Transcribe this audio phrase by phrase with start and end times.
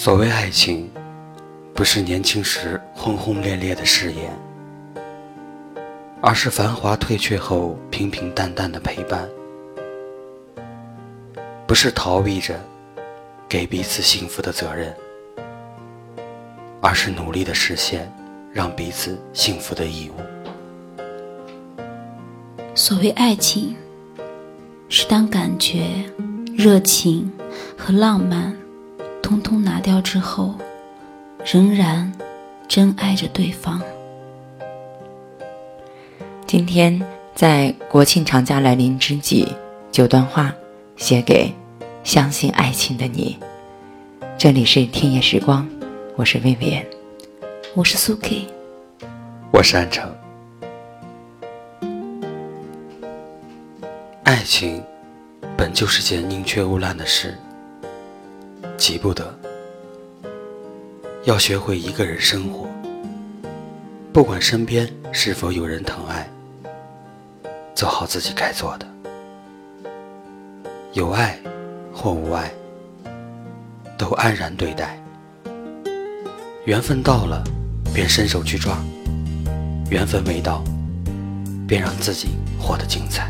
[0.00, 0.88] 所谓爱情，
[1.74, 4.30] 不是年轻时轰轰烈烈的誓言，
[6.22, 9.26] 而是繁华退却后平平淡淡的陪伴；
[11.66, 12.60] 不是逃避着
[13.48, 14.94] 给彼此幸福的责任，
[16.80, 18.08] 而是努力的实现
[18.52, 21.82] 让彼此幸福的义务。
[22.72, 23.74] 所谓爱情，
[24.88, 25.88] 是当感觉、
[26.56, 27.28] 热情
[27.76, 28.56] 和浪漫。
[29.28, 30.54] 通通拿掉之后，
[31.44, 32.10] 仍然
[32.66, 33.78] 真爱着对方。
[36.46, 36.98] 今天
[37.34, 39.46] 在国庆长假来临之际，
[39.92, 40.54] 九段话
[40.96, 41.52] 写给
[42.02, 43.38] 相信爱情的你。
[44.38, 45.68] 这里是天野时光，
[46.16, 46.86] 我是薇薇安，
[47.74, 48.46] 我是苏 K，
[49.50, 50.10] 我是安城。
[54.24, 54.82] 爱情
[55.54, 57.36] 本就是件宁缺毋滥的事。
[58.78, 59.36] 急不得，
[61.24, 62.68] 要学会一个人生活。
[64.12, 66.30] 不管身边是否有人疼爱，
[67.74, 68.86] 做好自己该做的。
[70.92, 71.36] 有爱
[71.92, 72.50] 或无爱，
[73.98, 74.96] 都安然对待。
[76.64, 77.42] 缘分到了，
[77.92, 78.76] 便伸手去抓；
[79.90, 80.62] 缘分未到，
[81.66, 82.28] 便让自己
[82.60, 83.28] 活得精彩。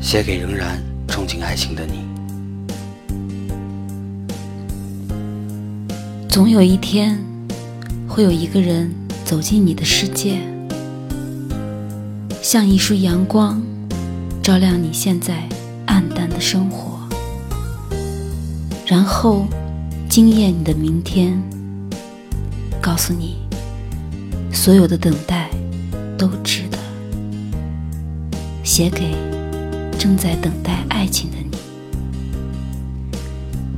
[0.00, 2.09] 写给仍然憧憬爱情的你。
[6.30, 7.18] 总有一天，
[8.06, 8.88] 会有一个人
[9.24, 10.38] 走进你的世界，
[12.40, 13.60] 像一束阳光，
[14.40, 15.42] 照亮你现在
[15.86, 17.00] 暗淡的生活，
[18.86, 19.44] 然后
[20.08, 21.36] 惊艳你的明天，
[22.80, 23.34] 告诉你，
[24.52, 25.50] 所有的等待
[26.16, 26.78] 都值得。
[28.62, 29.10] 写给
[29.98, 31.58] 正在等待爱情的你，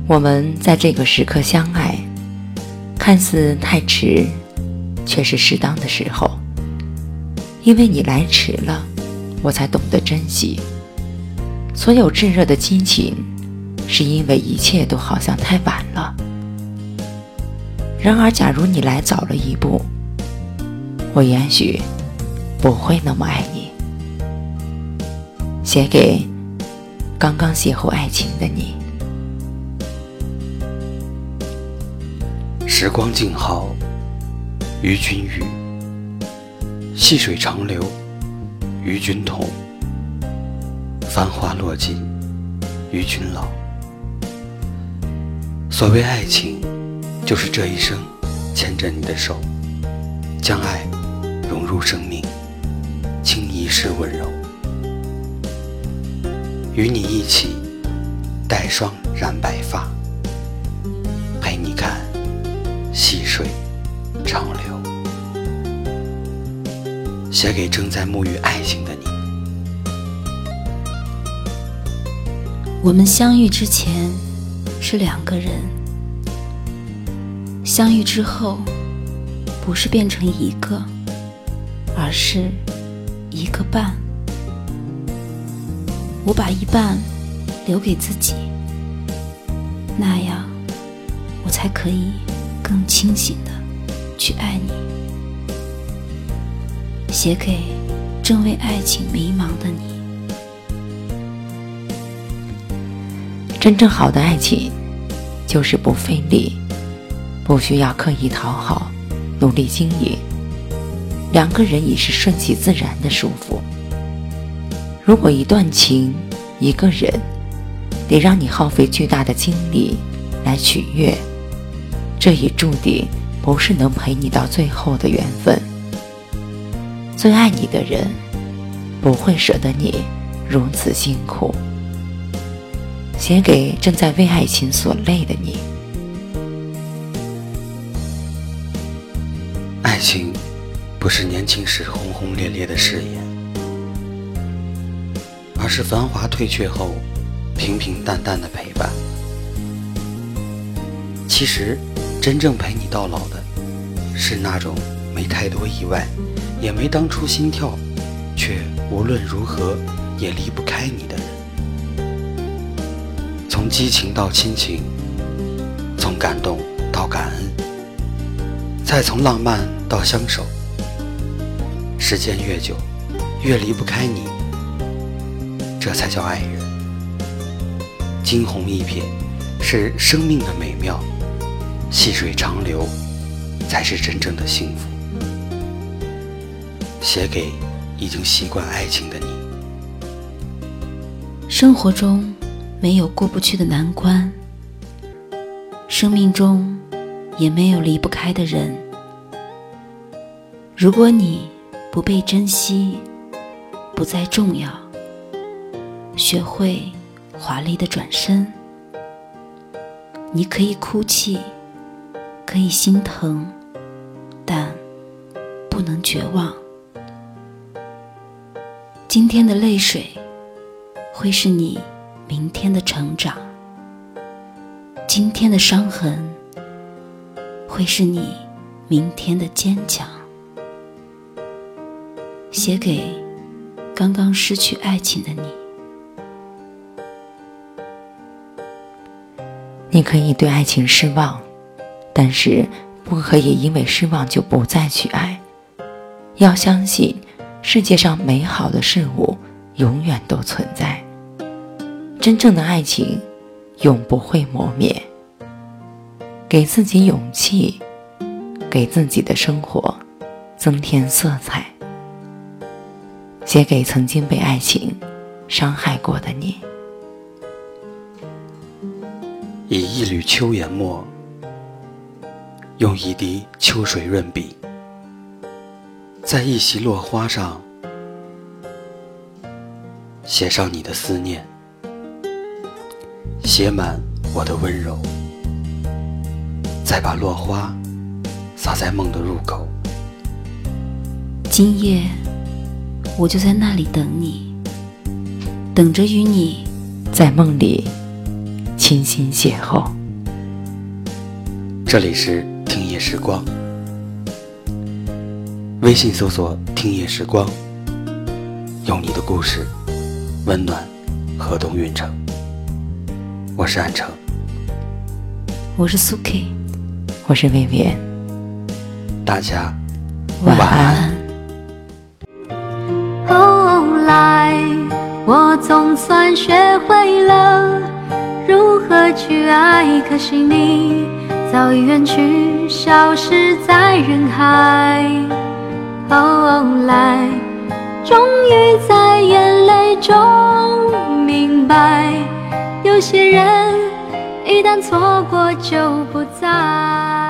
[0.05, 1.92] 我们在这个时刻相爱。
[3.05, 4.25] 看似太迟，
[5.05, 6.39] 却是适当的时候。
[7.61, 8.81] 因为你来迟了，
[9.41, 10.57] 我才懂得珍惜。
[11.75, 13.13] 所有炙热的激情，
[13.89, 16.15] 是因为一切都好像太晚了。
[17.99, 19.81] 然而，假如你来早了一步，
[21.13, 21.81] 我也许
[22.61, 23.69] 不会那么爱你。
[25.61, 26.25] 写给
[27.19, 28.81] 刚刚邂逅爱情的你。
[32.83, 33.73] 时光静好，
[34.81, 35.41] 与君语；
[36.93, 37.81] 细水长流，
[38.83, 39.47] 与君同。
[41.09, 41.95] 繁华落尽，
[42.91, 43.47] 与君老。
[45.71, 46.59] 所谓爱情，
[47.25, 47.97] 就是这一生
[48.53, 49.39] 牵着你的手，
[50.41, 50.85] 将爱
[51.49, 52.21] 融入生命，
[53.23, 54.27] 倾一世温柔，
[56.75, 57.55] 与你一起
[58.45, 59.87] 带霜染白发。
[61.39, 62.01] 陪你看
[62.93, 63.47] 细水
[64.23, 64.79] 长流，
[67.31, 69.07] 写给正在沐浴爱情的你。
[72.83, 74.11] 我们相遇之前
[74.79, 75.53] 是两个人，
[77.65, 78.59] 相遇之后
[79.65, 80.79] 不是变成一个，
[81.97, 82.51] 而是
[83.31, 83.95] 一个半。
[86.23, 86.95] 我把一半
[87.65, 88.35] 留给自己，
[89.97, 90.47] 那样
[91.43, 92.11] 我才可以。
[92.63, 93.51] 更清醒的
[94.17, 94.71] 去爱你，
[97.13, 97.59] 写给
[98.23, 99.93] 正为爱情迷茫的你。
[103.59, 104.71] 真正好的爱情，
[105.45, 106.57] 就是不费力，
[107.43, 108.89] 不需要刻意讨好，
[109.39, 110.17] 努力经营，
[111.33, 113.61] 两个人已是顺其自然的舒服。
[115.05, 116.13] 如果一段情，
[116.59, 117.11] 一个人，
[118.07, 119.97] 得让你耗费巨大的精力
[120.45, 121.13] 来取悦。
[122.23, 123.05] 这也注定
[123.41, 125.61] 不是能陪你到最后的缘分。
[127.17, 128.07] 最爱你的人
[129.01, 130.05] 不会舍得你
[130.49, 131.53] 如此辛苦。
[133.19, 135.57] 写给正在为爱情所累的你。
[139.81, 140.31] 爱情
[140.97, 143.21] 不是年轻时轰轰烈烈的誓言，
[145.59, 146.95] 而是繁华退却后
[147.57, 148.89] 平平淡淡的陪伴。
[151.27, 151.77] 其实。
[152.23, 153.43] 真正陪你到老的，
[154.15, 154.73] 是那种
[155.13, 156.07] 没太多意外，
[156.61, 157.77] 也没当初心跳，
[158.33, 159.75] 却无论如何
[160.17, 161.25] 也离不开你的人。
[163.49, 164.83] 从激情到亲情，
[165.97, 166.59] 从感动
[166.93, 167.51] 到感恩，
[168.85, 169.59] 再从浪漫
[169.89, 170.45] 到相守。
[171.99, 172.77] 时间越久，
[173.43, 174.21] 越离不开你，
[175.77, 176.61] 这才叫爱人。
[178.23, 179.03] 惊鸿一瞥，
[179.61, 181.03] 是生命的美妙，
[181.93, 182.89] 细水长流
[183.69, 184.89] 才是真正的幸福。
[186.99, 187.51] 写给
[187.99, 189.27] 已经习惯爱情的你。
[191.47, 192.33] 生活中
[192.81, 194.29] 没有过不去的难关，
[195.87, 196.75] 生命中
[197.37, 198.75] 也没有离不开的人。
[200.75, 201.47] 如果你
[201.91, 202.97] 不被珍惜，
[203.95, 204.67] 不再重要，
[206.15, 206.81] 学会
[207.37, 208.51] 华丽的转身。
[210.31, 211.37] 你可以哭泣，
[212.53, 213.51] 可以心疼，
[214.45, 214.71] 但
[215.71, 216.53] 不能绝望。
[219.07, 220.05] 今天的泪水，
[221.11, 221.79] 会是你
[222.27, 223.33] 明天的成长；
[225.07, 226.29] 今天的伤痕，
[227.67, 228.35] 会是你
[228.87, 230.07] 明天的坚强。
[232.51, 233.01] 写给
[233.95, 235.41] 刚刚失去爱情的你。
[239.89, 241.41] 你可以对爱情失望，
[242.13, 242.65] 但是
[243.03, 245.39] 不可以因为失望就不再去爱。
[246.35, 247.19] 要相信，
[247.61, 249.37] 世界上美好的事物
[249.75, 251.03] 永远都存在。
[252.19, 253.19] 真正的爱情
[253.81, 255.01] 永不会磨灭。
[256.47, 257.81] 给自己勇气，
[258.69, 259.95] 给自己的生活
[260.55, 261.65] 增添色彩。
[263.43, 264.95] 写给曾经被爱情
[265.47, 266.57] 伤害过的你。
[269.67, 271.03] 以一缕秋颜墨，
[272.79, 274.55] 用一滴秋水润笔，
[276.23, 277.61] 在一袭落花上
[280.23, 281.45] 写上你的思念，
[283.43, 283.99] 写满
[284.33, 284.97] 我的温柔，
[286.83, 287.71] 再把落花
[288.55, 289.67] 洒在梦的入口。
[291.51, 292.09] 今夜，
[293.19, 294.51] 我就在那里等你，
[295.75, 296.67] 等着与你
[297.11, 297.87] 在梦里。
[298.75, 299.89] 倾心邂逅。
[301.85, 302.52] 这里是听
[302.93, 303.43] 夜时光，
[305.81, 307.49] 微信搜索“听夜时光”，
[308.85, 309.65] 用你的故事
[310.45, 310.87] 温暖
[311.35, 312.07] 河东运城。
[313.57, 314.07] 我是安城，
[315.75, 316.45] 我是苏 K，
[317.25, 317.97] 我是薇薇。
[319.25, 319.73] 大家
[320.45, 321.11] 晚安。
[323.27, 324.53] 后来，
[325.25, 326.53] 我总算学
[326.87, 327.81] 会了。
[328.47, 329.99] 如何去爱？
[330.07, 331.07] 可惜你
[331.51, 335.07] 早已远去，消失在人海。
[336.09, 337.19] 后来，
[338.03, 338.17] 终
[338.49, 340.11] 于在眼泪中
[341.23, 342.11] 明白，
[342.83, 343.75] 有些人
[344.43, 347.22] 一旦错过就不再。